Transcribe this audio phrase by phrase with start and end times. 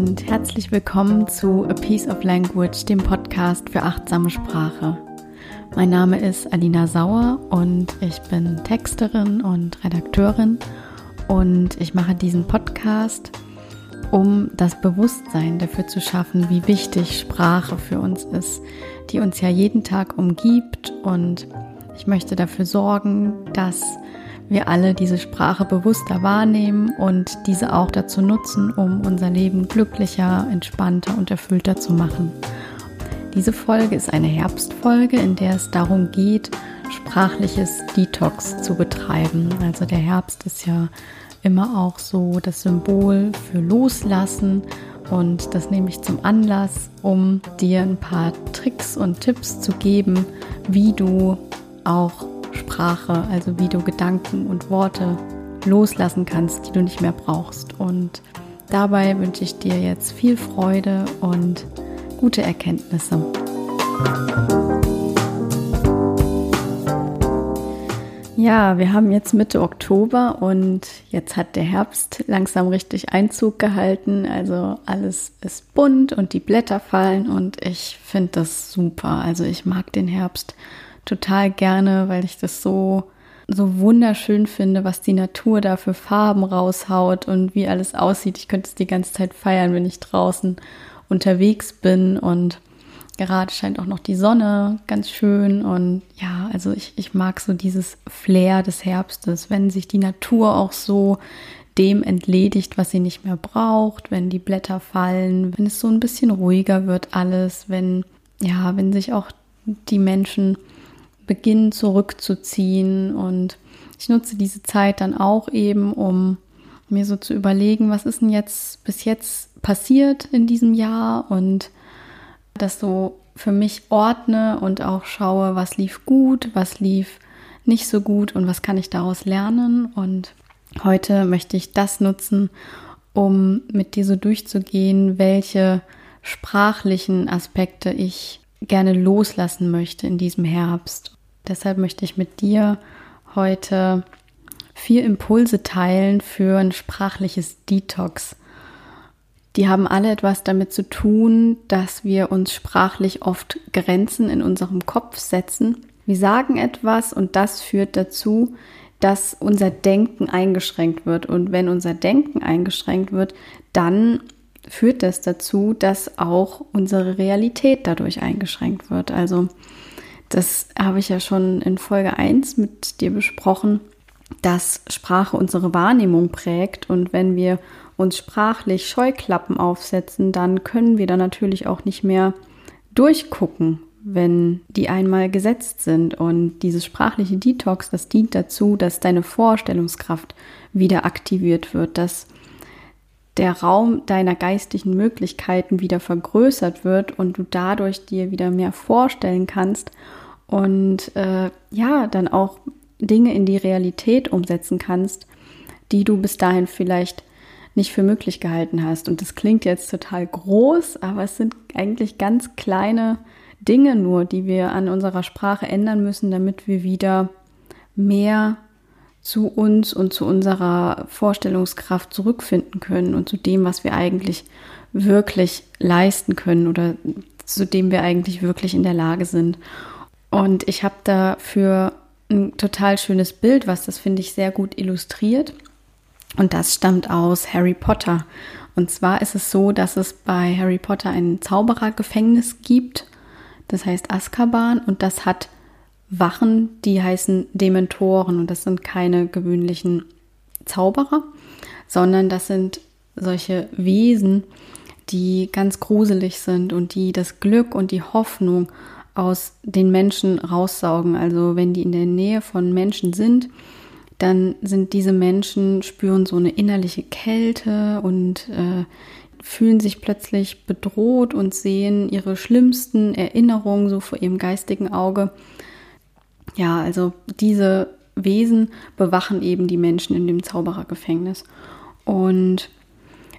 [0.00, 4.96] und herzlich willkommen zu A Piece of Language, dem Podcast für achtsame Sprache.
[5.76, 10.58] Mein Name ist Alina Sauer und ich bin Texterin und Redakteurin
[11.28, 13.30] und ich mache diesen Podcast,
[14.10, 18.62] um das Bewusstsein dafür zu schaffen, wie wichtig Sprache für uns ist,
[19.10, 21.46] die uns ja jeden Tag umgibt und
[21.94, 23.82] ich möchte dafür sorgen, dass
[24.50, 30.46] wir alle diese Sprache bewusster wahrnehmen und diese auch dazu nutzen, um unser Leben glücklicher,
[30.50, 32.32] entspannter und erfüllter zu machen.
[33.34, 36.50] Diese Folge ist eine Herbstfolge, in der es darum geht,
[36.90, 39.48] sprachliches Detox zu betreiben.
[39.62, 40.88] Also der Herbst ist ja
[41.42, 44.62] immer auch so das Symbol für Loslassen
[45.10, 50.26] und das nehme ich zum Anlass, um dir ein paar Tricks und Tipps zu geben,
[50.68, 51.38] wie du
[51.84, 55.16] auch Sprache, also wie du Gedanken und Worte
[55.64, 57.78] loslassen kannst, die du nicht mehr brauchst.
[57.78, 58.22] Und
[58.70, 61.66] dabei wünsche ich dir jetzt viel Freude und
[62.18, 63.24] gute Erkenntnisse.
[68.40, 74.24] Ja, wir haben jetzt Mitte Oktober und jetzt hat der Herbst langsam richtig Einzug gehalten.
[74.24, 79.22] Also alles ist bunt und die Blätter fallen und ich finde das super.
[79.22, 80.54] Also ich mag den Herbst
[81.04, 83.04] total gerne, weil ich das so
[83.52, 88.38] so wunderschön finde, was die Natur da für Farben raushaut und wie alles aussieht.
[88.38, 90.56] Ich könnte es die ganze Zeit feiern, wenn ich draußen
[91.08, 92.60] unterwegs bin und
[93.18, 97.52] gerade scheint auch noch die Sonne ganz schön und ja, also ich, ich mag so
[97.52, 101.18] dieses Flair des Herbstes, wenn sich die Natur auch so
[101.76, 106.00] dem entledigt, was sie nicht mehr braucht, wenn die Blätter fallen, wenn es so ein
[106.00, 108.04] bisschen ruhiger wird alles, wenn
[108.40, 109.26] ja, wenn sich auch
[109.66, 110.56] die Menschen
[111.30, 113.14] beginnen zurückzuziehen.
[113.14, 113.56] Und
[114.00, 116.38] ich nutze diese Zeit dann auch eben, um
[116.88, 121.70] mir so zu überlegen, was ist denn jetzt bis jetzt passiert in diesem Jahr und
[122.54, 127.20] das so für mich ordne und auch schaue, was lief gut, was lief
[127.64, 129.86] nicht so gut und was kann ich daraus lernen.
[129.94, 130.34] Und
[130.82, 132.50] heute möchte ich das nutzen,
[133.12, 135.80] um mit dir so durchzugehen, welche
[136.22, 141.16] sprachlichen Aspekte ich gerne loslassen möchte in diesem Herbst.
[141.48, 142.78] Deshalb möchte ich mit dir
[143.34, 144.04] heute
[144.74, 148.36] vier Impulse teilen für ein sprachliches Detox.
[149.56, 154.86] Die haben alle etwas damit zu tun, dass wir uns sprachlich oft Grenzen in unserem
[154.86, 155.86] Kopf setzen.
[156.06, 158.54] Wir sagen etwas und das führt dazu,
[159.00, 161.26] dass unser Denken eingeschränkt wird.
[161.26, 163.34] Und wenn unser Denken eingeschränkt wird,
[163.72, 164.20] dann
[164.68, 169.10] führt das dazu, dass auch unsere Realität dadurch eingeschränkt wird.
[169.10, 169.48] Also
[170.30, 173.80] das habe ich ja schon in Folge 1 mit dir besprochen,
[174.42, 177.58] dass Sprache unsere Wahrnehmung prägt und wenn wir
[177.96, 182.32] uns sprachlich Scheuklappen aufsetzen, dann können wir da natürlich auch nicht mehr
[182.94, 186.14] durchgucken, wenn die einmal gesetzt sind.
[186.14, 190.34] Und dieses sprachliche Detox, das dient dazu, dass deine Vorstellungskraft
[190.72, 192.26] wieder aktiviert wird, dass
[193.36, 199.46] der Raum deiner geistigen Möglichkeiten wieder vergrößert wird und du dadurch dir wieder mehr vorstellen
[199.46, 199.90] kannst
[200.50, 202.58] und äh, ja, dann auch
[202.98, 205.26] Dinge in die Realität umsetzen kannst,
[205.92, 207.22] die du bis dahin vielleicht
[207.76, 209.08] nicht für möglich gehalten hast.
[209.08, 213.18] Und das klingt jetzt total groß, aber es sind eigentlich ganz kleine
[213.60, 217.28] Dinge nur, die wir an unserer Sprache ändern müssen, damit wir wieder
[217.94, 218.56] mehr
[219.22, 224.44] zu uns und zu unserer Vorstellungskraft zurückfinden können und zu dem, was wir eigentlich
[224.92, 226.94] wirklich leisten können oder
[227.44, 229.58] zu dem wir eigentlich wirklich in der Lage sind.
[230.30, 231.92] Und ich habe dafür
[232.30, 235.52] ein total schönes Bild, was das finde ich sehr gut illustriert.
[236.36, 238.24] Und das stammt aus Harry Potter.
[238.76, 243.06] Und zwar ist es so, dass es bei Harry Potter ein Zauberergefängnis gibt.
[243.68, 245.48] Das heißt Azkaban und das hat
[246.08, 248.38] Wachen, die heißen Dementoren.
[248.38, 250.04] Und das sind keine gewöhnlichen
[250.64, 251.24] Zauberer,
[251.88, 252.80] sondern das sind
[253.16, 254.44] solche Wesen,
[255.08, 258.70] die ganz gruselig sind und die das Glück und die Hoffnung
[259.20, 261.14] aus den Menschen raussaugen.
[261.14, 263.50] Also wenn die in der Nähe von Menschen sind,
[264.18, 268.84] dann sind diese Menschen, spüren so eine innerliche Kälte und äh,
[269.42, 275.30] fühlen sich plötzlich bedroht und sehen ihre schlimmsten Erinnerungen so vor ihrem geistigen Auge.
[276.56, 281.44] Ja, also diese Wesen bewachen eben die Menschen in dem Zauberergefängnis.
[282.04, 282.70] Und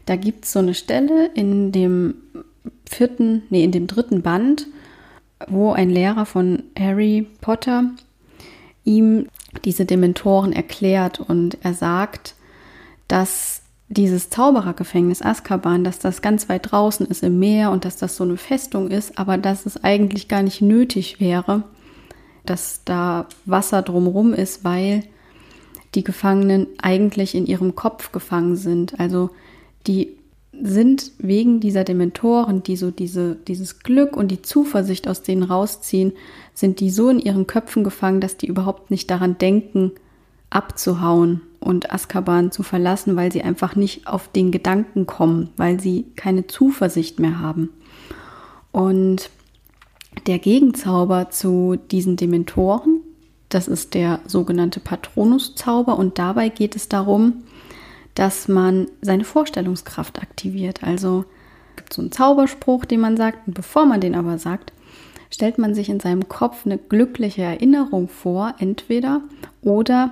[0.05, 2.15] da gibt es so eine Stelle in dem
[2.89, 4.67] vierten, nee, in dem dritten Band,
[5.47, 7.91] wo ein Lehrer von Harry Potter
[8.83, 9.27] ihm
[9.65, 12.35] diese Dementoren erklärt und er sagt,
[13.07, 18.15] dass dieses Zauberergefängnis Azkaban, dass das ganz weit draußen ist im Meer und dass das
[18.15, 21.63] so eine Festung ist, aber dass es eigentlich gar nicht nötig wäre,
[22.45, 25.03] dass da Wasser drumherum ist, weil
[25.93, 28.97] die Gefangenen eigentlich in ihrem Kopf gefangen sind.
[28.97, 29.29] Also
[29.87, 30.15] die
[30.53, 36.13] sind wegen dieser Dementoren, die so diese, dieses Glück und die Zuversicht aus denen rausziehen,
[36.53, 39.91] sind die so in ihren Köpfen gefangen, dass die überhaupt nicht daran denken,
[40.49, 46.05] abzuhauen und Azkaban zu verlassen, weil sie einfach nicht auf den Gedanken kommen, weil sie
[46.15, 47.69] keine Zuversicht mehr haben.
[48.71, 49.29] Und
[50.27, 52.99] der Gegenzauber zu diesen Dementoren,
[53.47, 57.43] das ist der sogenannte Patronuszauber und dabei geht es darum,
[58.15, 60.83] dass man seine Vorstellungskraft aktiviert.
[60.83, 61.25] Also
[61.75, 64.73] gibt so einen Zauberspruch, den man sagt, und bevor man den aber sagt,
[65.29, 69.21] stellt man sich in seinem Kopf eine glückliche Erinnerung vor, entweder
[69.61, 70.11] oder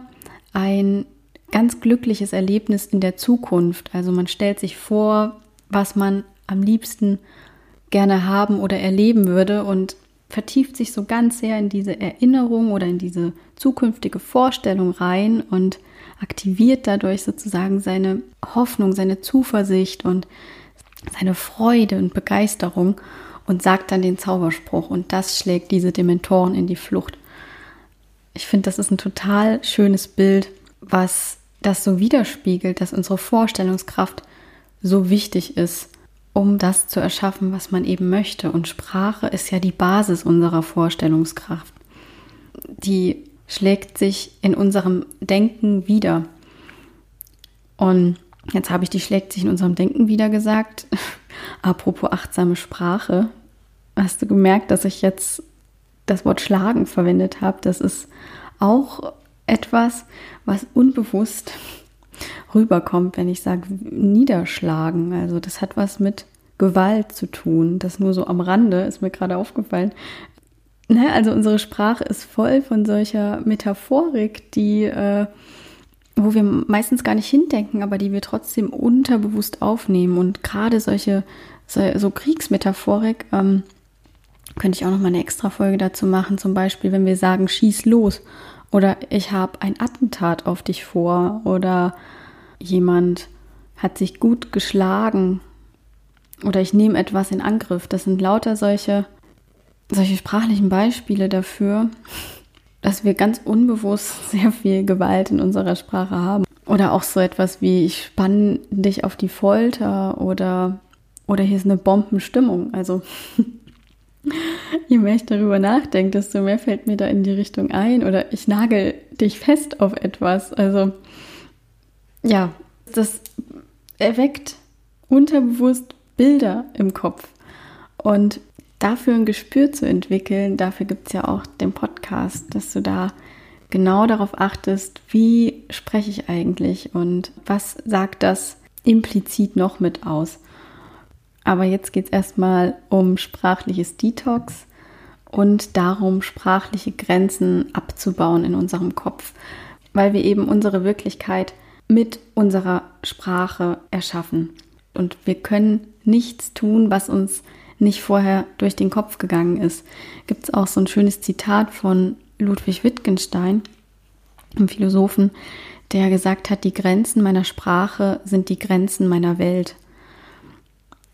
[0.54, 1.06] ein
[1.52, 3.90] ganz glückliches Erlebnis in der Zukunft.
[3.94, 7.20] Also man stellt sich vor, was man am liebsten
[7.90, 9.96] gerne haben oder erleben würde und
[10.30, 15.80] vertieft sich so ganz sehr in diese Erinnerung oder in diese zukünftige Vorstellung rein und
[16.22, 18.22] aktiviert dadurch sozusagen seine
[18.54, 20.28] Hoffnung, seine Zuversicht und
[21.18, 23.00] seine Freude und Begeisterung
[23.48, 27.18] und sagt dann den Zauberspruch und das schlägt diese Dementoren in die Flucht.
[28.34, 34.22] Ich finde, das ist ein total schönes Bild, was das so widerspiegelt, dass unsere Vorstellungskraft
[34.82, 35.90] so wichtig ist,
[36.34, 38.52] um das zu erschaffen, was man eben möchte.
[38.52, 41.74] Und Sprache ist ja die Basis unserer Vorstellungskraft.
[42.68, 46.26] Die schlägt sich in unserem Denken wieder.
[47.78, 48.18] Und
[48.54, 50.88] jetzt habe ich, die schlägt sich in unserem Denken wieder gesagt.
[51.62, 53.30] Apropos achtsame Sprache.
[53.96, 55.44] Hast du gemerkt, dass ich jetzt
[56.06, 57.58] das Wort schlagen verwendet habe?
[57.62, 58.08] Das ist
[58.60, 59.14] auch
[59.48, 60.06] etwas,
[60.46, 61.52] was unbewusst
[62.54, 65.14] rüberkommt, wenn ich sage niederschlagen.
[65.14, 66.26] Also das hat was mit
[66.58, 67.80] Gewalt zu tun.
[67.80, 69.92] Das nur so am Rande ist mir gerade aufgefallen.
[70.88, 75.28] Ne, also unsere Sprache ist voll von solcher Metaphorik, die, äh,
[76.16, 80.18] wo wir meistens gar nicht hindenken, aber die wir trotzdem unterbewusst aufnehmen.
[80.18, 81.24] Und gerade solche,
[81.68, 83.64] so, so Kriegsmetaphorik, ähm,
[84.58, 86.40] könnte ich auch noch mal eine extra Folge dazu machen.
[86.40, 88.22] Zum Beispiel, wenn wir sagen, schieß los
[88.72, 91.96] oder ich habe ein Attentat auf dich vor oder
[92.60, 93.28] jemand
[93.78, 95.42] hat sich gut geschlagen
[96.44, 97.88] oder ich nehme etwas in Angriff.
[97.88, 99.06] Das sind lauter solche
[99.92, 101.90] solche sprachlichen Beispiele dafür,
[102.82, 106.46] dass wir ganz unbewusst sehr viel Gewalt in unserer Sprache haben.
[106.66, 110.80] Oder auch so etwas wie, ich spanne dich auf die Folter oder,
[111.26, 112.74] oder hier ist eine Bombenstimmung.
[112.74, 113.02] Also
[114.88, 118.04] je mehr ich darüber nachdenke, desto mehr fällt mir da in die Richtung ein.
[118.04, 120.54] Oder ich nagel dich fest auf etwas.
[120.54, 120.92] Also
[122.24, 122.52] ja,
[122.94, 123.22] das
[123.98, 124.56] erweckt
[125.08, 127.28] unterbewusst Bilder im Kopf.
[127.98, 128.40] Und
[128.80, 133.14] dafür ein Gespür zu entwickeln, dafür gibt es ja auch den Podcast, dass du da
[133.70, 140.40] genau darauf achtest, wie spreche ich eigentlich und was sagt das implizit noch mit aus.
[141.50, 144.68] Aber jetzt geht es erstmal um sprachliches Detox
[145.32, 149.34] und darum, sprachliche Grenzen abzubauen in unserem Kopf,
[149.92, 151.56] weil wir eben unsere Wirklichkeit
[151.88, 154.52] mit unserer Sprache erschaffen.
[154.94, 157.42] Und wir können nichts tun, was uns
[157.80, 159.84] nicht vorher durch den Kopf gegangen ist.
[160.28, 163.64] Gibt es auch so ein schönes Zitat von Ludwig Wittgenstein,
[164.56, 165.32] einem Philosophen,
[165.94, 169.76] der gesagt hat, die Grenzen meiner Sprache sind die Grenzen meiner Welt.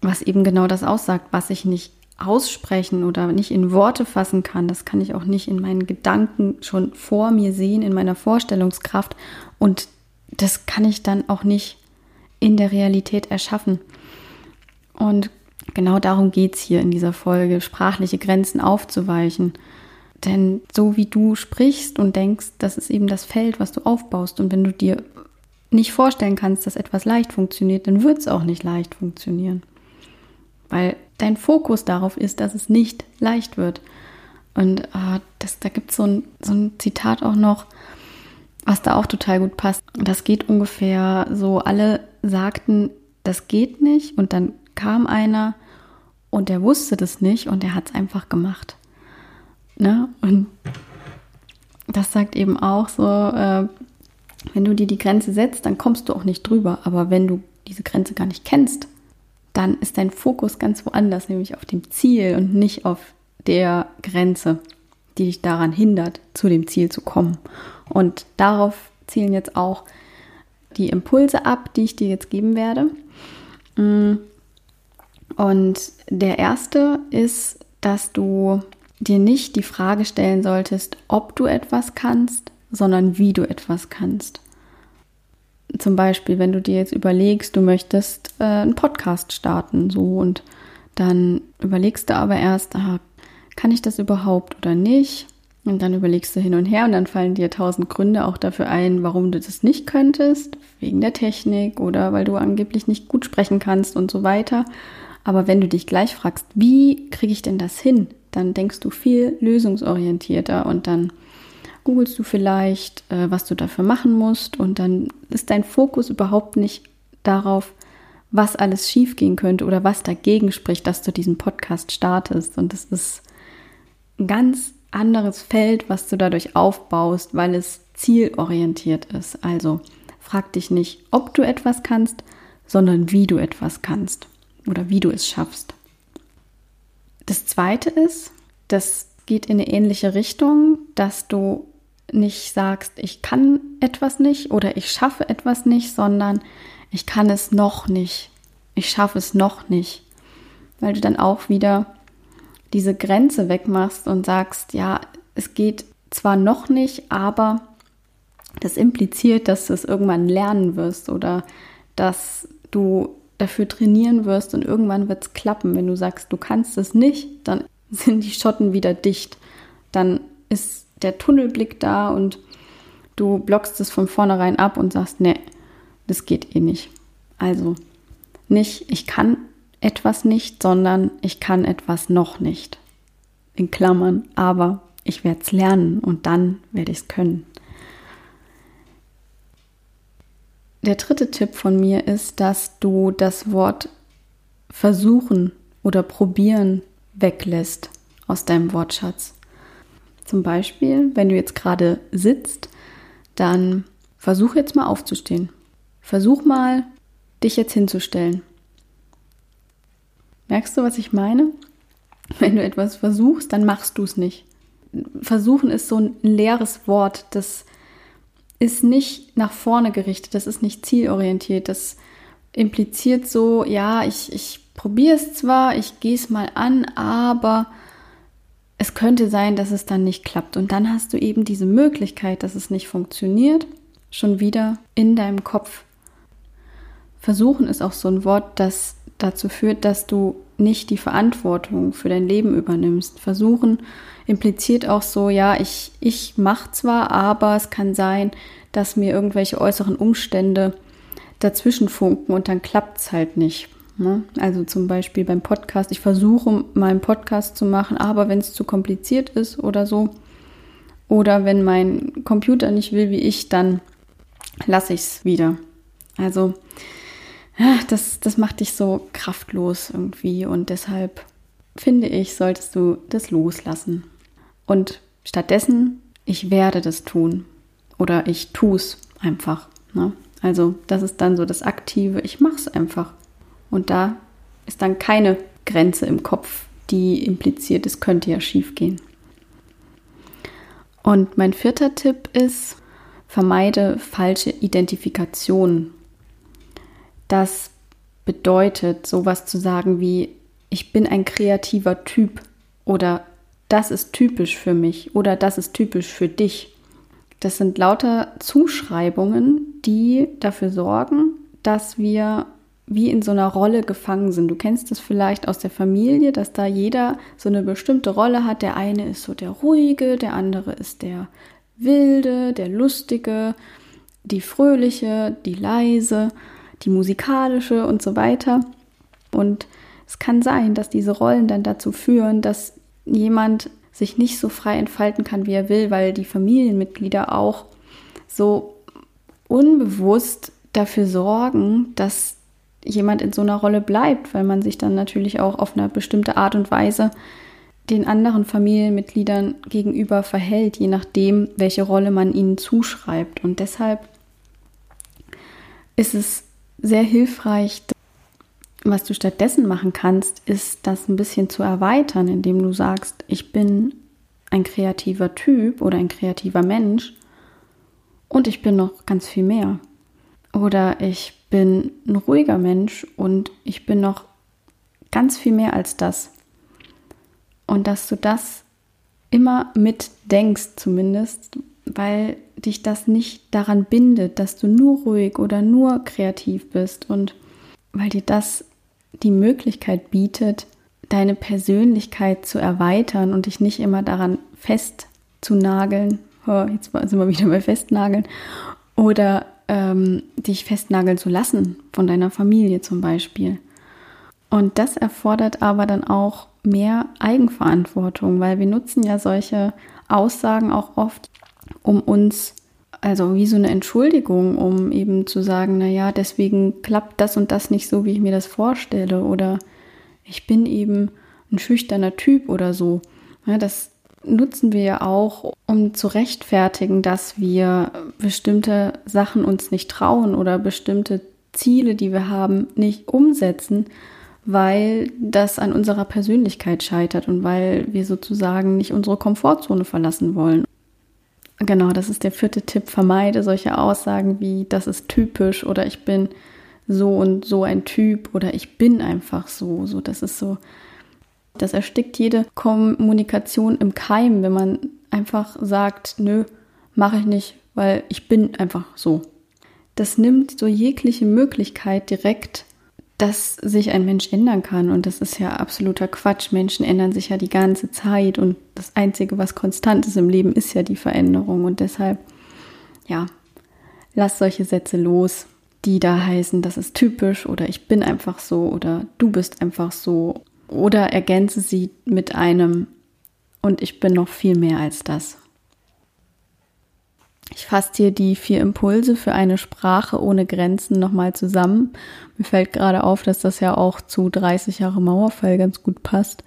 [0.05, 4.67] Was eben genau das aussagt, was ich nicht aussprechen oder nicht in Worte fassen kann,
[4.67, 9.15] das kann ich auch nicht in meinen Gedanken schon vor mir sehen, in meiner Vorstellungskraft
[9.59, 9.89] und
[10.31, 11.77] das kann ich dann auch nicht
[12.39, 13.79] in der Realität erschaffen.
[14.93, 15.29] Und
[15.73, 19.53] Genau darum geht es hier in dieser Folge, sprachliche Grenzen aufzuweichen.
[20.23, 24.39] Denn so wie du sprichst und denkst, das ist eben das Feld, was du aufbaust.
[24.39, 25.03] Und wenn du dir
[25.71, 29.63] nicht vorstellen kannst, dass etwas leicht funktioniert, dann wird es auch nicht leicht funktionieren.
[30.69, 33.81] Weil dein Fokus darauf ist, dass es nicht leicht wird.
[34.53, 37.65] Und äh, das, da gibt so es so ein Zitat auch noch,
[38.65, 39.83] was da auch total gut passt.
[39.93, 42.89] Das geht ungefähr so, alle sagten,
[43.23, 44.17] das geht nicht.
[44.17, 45.55] Und dann kam einer
[46.29, 48.75] und der wusste das nicht und der hat es einfach gemacht.
[49.77, 50.09] Ne?
[50.21, 50.47] Und
[51.87, 53.67] das sagt eben auch so, äh,
[54.53, 56.79] wenn du dir die Grenze setzt, dann kommst du auch nicht drüber.
[56.83, 58.87] Aber wenn du diese Grenze gar nicht kennst,
[59.55, 62.99] dann ist dein Fokus ganz woanders, nämlich auf dem Ziel und nicht auf
[63.47, 64.59] der Grenze,
[65.17, 67.37] die dich daran hindert, zu dem Ziel zu kommen.
[67.89, 69.83] Und darauf zielen jetzt auch
[70.77, 72.91] die Impulse ab, die ich dir jetzt geben werde.
[73.77, 74.19] Und
[76.09, 78.61] der erste ist, dass du
[78.99, 84.41] dir nicht die Frage stellen solltest, ob du etwas kannst, sondern wie du etwas kannst.
[85.79, 90.43] Zum Beispiel, wenn du dir jetzt überlegst, du möchtest äh, einen Podcast starten, so und
[90.95, 92.99] dann überlegst du aber erst, aha,
[93.55, 95.27] kann ich das überhaupt oder nicht?
[95.65, 98.69] Und dann überlegst du hin und her und dann fallen dir tausend Gründe auch dafür
[98.69, 103.25] ein, warum du das nicht könntest, wegen der Technik oder weil du angeblich nicht gut
[103.25, 104.65] sprechen kannst und so weiter.
[105.23, 108.91] Aber wenn du dich gleich fragst, wie kriege ich denn das hin, dann denkst du
[108.91, 111.11] viel lösungsorientierter und dann
[111.85, 116.57] googelst du vielleicht, äh, was du dafür machen musst und dann ist dein Fokus überhaupt
[116.57, 116.83] nicht
[117.23, 117.71] darauf,
[118.31, 122.57] was alles schiefgehen könnte oder was dagegen spricht, dass du diesen Podcast startest.
[122.57, 123.21] Und das ist
[124.19, 129.43] ein ganz anderes Feld, was du dadurch aufbaust, weil es zielorientiert ist.
[129.43, 129.79] Also
[130.19, 132.23] frag dich nicht, ob du etwas kannst,
[132.65, 134.27] sondern wie du etwas kannst
[134.67, 135.75] oder wie du es schaffst.
[137.25, 138.31] Das zweite ist,
[138.67, 141.67] das geht in eine ähnliche Richtung, dass du
[142.11, 146.41] nicht sagst, ich kann etwas nicht oder ich schaffe etwas nicht, sondern
[146.91, 148.29] ich kann es noch nicht.
[148.75, 150.03] Ich schaffe es noch nicht.
[150.79, 151.87] Weil du dann auch wieder
[152.73, 155.01] diese Grenze wegmachst und sagst, ja,
[155.33, 157.61] es geht zwar noch nicht, aber
[158.59, 161.43] das impliziert, dass du es irgendwann lernen wirst oder
[161.95, 165.75] dass du dafür trainieren wirst und irgendwann wird es klappen.
[165.75, 169.37] Wenn du sagst, du kannst es nicht, dann sind die Schotten wieder dicht.
[169.91, 172.39] Dann ist der Tunnelblick da und
[173.15, 175.39] du blockst es von vornherein ab und sagst, nee,
[176.07, 176.89] das geht eh nicht.
[177.37, 177.75] Also
[178.47, 179.37] nicht, ich kann
[179.81, 182.79] etwas nicht, sondern ich kann etwas noch nicht.
[183.55, 187.45] In Klammern, aber ich werde es lernen und dann werde ich es können.
[190.81, 193.89] Der dritte Tipp von mir ist, dass du das Wort
[194.69, 195.51] versuchen
[195.83, 196.83] oder probieren
[197.13, 197.89] weglässt
[198.27, 199.33] aus deinem Wortschatz.
[200.25, 202.69] Zum Beispiel, wenn du jetzt gerade sitzt,
[203.35, 203.85] dann
[204.17, 205.49] versuch jetzt mal aufzustehen.
[206.01, 206.83] Versuch mal,
[207.43, 208.41] dich jetzt hinzustellen.
[210.47, 211.51] Merkst du, was ich meine?
[212.39, 214.45] Wenn du etwas versuchst, dann machst du es nicht.
[215.21, 217.65] Versuchen ist so ein leeres Wort, das
[218.59, 221.97] ist nicht nach vorne gerichtet, das ist nicht zielorientiert, das
[222.53, 227.67] impliziert so, ja, ich, ich probiere es zwar, ich gehe es mal an, aber
[228.85, 230.57] es könnte sein, dass es dann nicht klappt.
[230.57, 233.65] Und dann hast du eben diese Möglichkeit, dass es nicht funktioniert,
[234.11, 235.83] schon wieder in deinem Kopf.
[237.19, 242.09] Versuchen ist auch so ein Wort, das dazu führt, dass du nicht die Verantwortung für
[242.09, 243.19] dein Leben übernimmst.
[243.19, 243.79] Versuchen
[244.27, 248.29] impliziert auch so, ja, ich, ich mache zwar, aber es kann sein,
[248.71, 250.75] dass mir irgendwelche äußeren Umstände
[251.39, 253.67] dazwischen funken und dann klappt es halt nicht.
[253.97, 254.23] Ne?
[254.39, 258.53] Also zum Beispiel beim Podcast, ich versuche mal einen Podcast zu machen, aber wenn es
[258.53, 260.09] zu kompliziert ist oder so,
[261.07, 263.79] oder wenn mein Computer nicht will wie ich, dann
[264.65, 265.57] lasse ich es wieder.
[266.17, 266.53] Also
[267.89, 271.23] das, das macht dich so kraftlos irgendwie und deshalb
[271.77, 274.03] finde ich, solltest du das loslassen.
[274.65, 277.45] Und stattdessen, ich werde das tun
[277.97, 279.67] oder ich tue es einfach.
[279.93, 280.13] Ne?
[280.41, 283.13] Also das ist dann so das Aktive, ich mache es einfach.
[283.69, 284.15] Und da
[284.65, 289.01] ist dann keine Grenze im Kopf, die impliziert, es könnte ja schief gehen.
[291.03, 292.77] Und mein vierter Tipp ist,
[293.27, 295.91] vermeide falsche Identifikation
[297.27, 297.71] das
[298.25, 300.29] bedeutet, sowas zu sagen wie,
[300.69, 302.41] ich bin ein kreativer Typ
[302.85, 303.25] oder
[303.69, 306.75] das ist typisch für mich oder das ist typisch für dich.
[307.39, 311.31] Das sind lauter Zuschreibungen, die dafür sorgen,
[311.63, 312.45] dass wir
[312.87, 314.47] wie in so einer Rolle gefangen sind.
[314.47, 318.61] Du kennst das vielleicht aus der Familie, dass da jeder so eine bestimmte Rolle hat.
[318.61, 321.27] Der eine ist so der ruhige, der andere ist der
[321.77, 323.55] wilde, der lustige,
[324.23, 326.29] die fröhliche, die leise
[326.83, 328.61] die musikalische und so weiter.
[329.31, 329.67] Und
[330.07, 332.73] es kann sein, dass diese Rollen dann dazu führen, dass
[333.05, 337.65] jemand sich nicht so frei entfalten kann, wie er will, weil die Familienmitglieder auch
[338.27, 338.75] so
[339.47, 342.34] unbewusst dafür sorgen, dass
[342.85, 346.37] jemand in so einer Rolle bleibt, weil man sich dann natürlich auch auf eine bestimmte
[346.37, 347.11] Art und Weise
[347.89, 353.43] den anderen Familienmitgliedern gegenüber verhält, je nachdem, welche Rolle man ihnen zuschreibt.
[353.43, 354.07] Und deshalb
[355.95, 356.43] ist es
[356.79, 357.83] sehr hilfreich.
[358.83, 363.51] Was du stattdessen machen kannst, ist das ein bisschen zu erweitern, indem du sagst, ich
[363.51, 363.95] bin
[364.51, 367.13] ein kreativer Typ oder ein kreativer Mensch
[368.27, 369.79] und ich bin noch ganz viel mehr.
[370.55, 374.23] Oder ich bin ein ruhiger Mensch und ich bin noch
[375.11, 376.31] ganz viel mehr als das.
[377.67, 378.63] Und dass du das
[379.31, 386.05] immer mitdenkst zumindest, weil dich das nicht daran bindet, dass du nur ruhig oder nur
[386.05, 387.35] kreativ bist und
[387.91, 388.63] weil dir das
[389.23, 390.67] die Möglichkeit bietet,
[391.09, 396.19] deine Persönlichkeit zu erweitern und dich nicht immer daran festzunageln.
[396.47, 398.25] Oh, jetzt sind wir wieder bei Festnageln.
[398.95, 403.59] Oder ähm, dich festnageln zu lassen von deiner Familie zum Beispiel.
[404.49, 409.73] Und das erfordert aber dann auch mehr Eigenverantwortung, weil wir nutzen ja solche
[410.07, 411.29] Aussagen auch oft,
[411.81, 412.55] um uns,
[413.01, 417.71] also wie so eine Entschuldigung, um eben zu sagen, naja, deswegen klappt das und das
[417.71, 419.23] nicht so, wie ich mir das vorstelle.
[419.23, 419.59] Oder
[420.23, 421.11] ich bin eben
[421.51, 423.01] ein schüchterner Typ oder so.
[423.45, 423.91] Ja, das
[424.25, 430.59] nutzen wir ja auch, um zu rechtfertigen, dass wir bestimmte Sachen uns nicht trauen oder
[430.59, 431.21] bestimmte
[431.53, 433.85] Ziele, die wir haben, nicht umsetzen,
[434.45, 440.65] weil das an unserer Persönlichkeit scheitert und weil wir sozusagen nicht unsere Komfortzone verlassen wollen.
[441.59, 442.89] Genau, das ist der vierte Tipp.
[442.89, 446.29] Vermeide solche Aussagen wie, das ist typisch oder ich bin
[446.87, 449.85] so und so ein Typ oder ich bin einfach so.
[449.85, 450.57] So, das ist so,
[451.57, 454.79] das erstickt jede Kommunikation im Keim, wenn man
[455.11, 456.45] einfach sagt, nö,
[456.93, 459.21] mache ich nicht, weil ich bin einfach so.
[459.95, 462.65] Das nimmt so jegliche Möglichkeit direkt
[463.17, 464.89] dass sich ein Mensch ändern kann.
[464.89, 466.51] Und das ist ja absoluter Quatsch.
[466.51, 470.53] Menschen ändern sich ja die ganze Zeit und das Einzige, was konstant ist im Leben,
[470.53, 471.63] ist ja die Veränderung.
[471.63, 472.19] Und deshalb,
[473.07, 473.27] ja,
[474.15, 475.45] lass solche Sätze los,
[475.85, 479.91] die da heißen, das ist typisch oder ich bin einfach so oder du bist einfach
[479.91, 480.43] so.
[480.67, 482.87] Oder ergänze sie mit einem
[483.61, 485.37] und ich bin noch viel mehr als das.
[487.53, 491.93] Ich fasse hier die vier Impulse für eine Sprache ohne Grenzen nochmal zusammen.
[492.37, 496.43] Mir fällt gerade auf, dass das ja auch zu 30 Jahre Mauerfall ganz gut passt.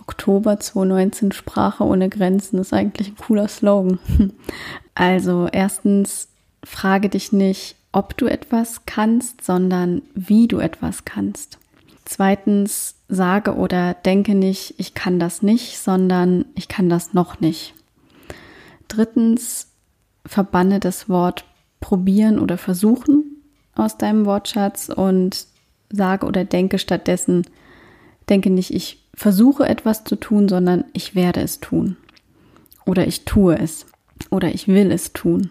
[0.00, 3.98] Oktober 2019 Sprache ohne Grenzen ist eigentlich ein cooler Slogan.
[4.96, 6.28] Also erstens,
[6.62, 11.58] frage dich nicht, ob du etwas kannst, sondern wie du etwas kannst.
[12.04, 17.74] Zweitens, sage oder denke nicht, ich kann das nicht, sondern ich kann das noch nicht.
[18.88, 19.68] Drittens,
[20.26, 21.44] verbanne das Wort
[21.80, 23.42] probieren oder versuchen
[23.74, 25.46] aus deinem Wortschatz und
[25.90, 27.46] sage oder denke stattdessen,
[28.28, 31.96] denke nicht, ich versuche etwas zu tun, sondern ich werde es tun.
[32.86, 33.86] Oder ich tue es.
[34.30, 35.50] Oder ich will es tun.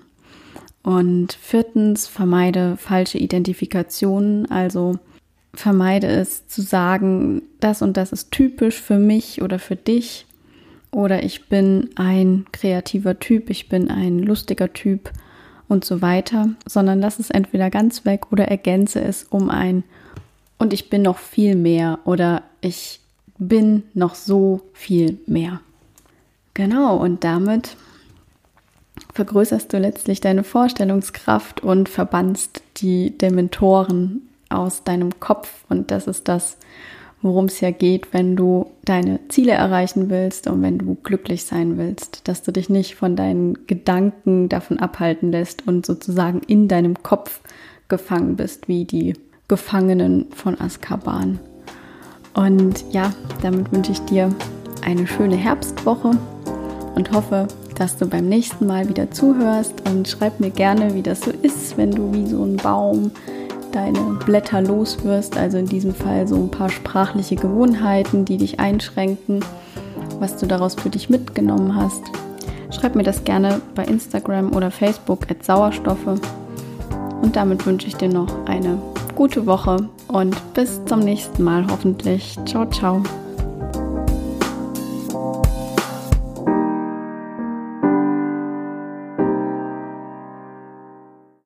[0.84, 5.00] Und viertens, vermeide falsche Identifikationen, also
[5.54, 10.26] vermeide es zu sagen, das und das ist typisch für mich oder für dich,
[10.94, 15.12] oder ich bin ein kreativer Typ, ich bin ein lustiger Typ
[15.68, 19.84] und so weiter, sondern lass es entweder ganz weg oder ergänze es um ein
[20.60, 23.00] und ich bin noch viel mehr oder ich
[23.40, 25.62] bin noch so viel mehr.
[26.54, 27.76] Genau, und damit
[29.14, 34.22] vergrößerst du letztlich deine Vorstellungskraft und verbannst die Dementoren
[34.54, 35.66] aus deinem Kopf.
[35.70, 36.58] Und das ist das,
[37.22, 41.78] worum es ja geht, wenn du deine Ziele erreichen willst und wenn du glücklich sein
[41.78, 47.02] willst, dass du dich nicht von deinen Gedanken davon abhalten lässt und sozusagen in deinem
[47.02, 47.40] Kopf
[47.88, 49.14] gefangen bist, wie die
[49.48, 51.40] Gefangenen von Azkaban.
[52.34, 54.34] Und ja, damit wünsche ich dir
[54.84, 56.12] eine schöne Herbstwoche
[56.96, 61.22] und hoffe, dass du beim nächsten Mal wieder zuhörst und schreib mir gerne, wie das
[61.22, 63.12] so ist, wenn du wie so ein Baum
[63.76, 65.38] deine Blätter los wirst.
[65.38, 69.44] Also in diesem Fall so ein paar sprachliche Gewohnheiten, die dich einschränken,
[70.20, 72.04] was du daraus für dich mitgenommen hast.
[72.72, 76.20] Schreib mir das gerne bei Instagram oder Facebook at Sauerstoffe.
[77.22, 78.78] Und damit wünsche ich dir noch eine
[79.16, 82.38] gute Woche und bis zum nächsten Mal hoffentlich.
[82.46, 83.04] Ciao, ciao.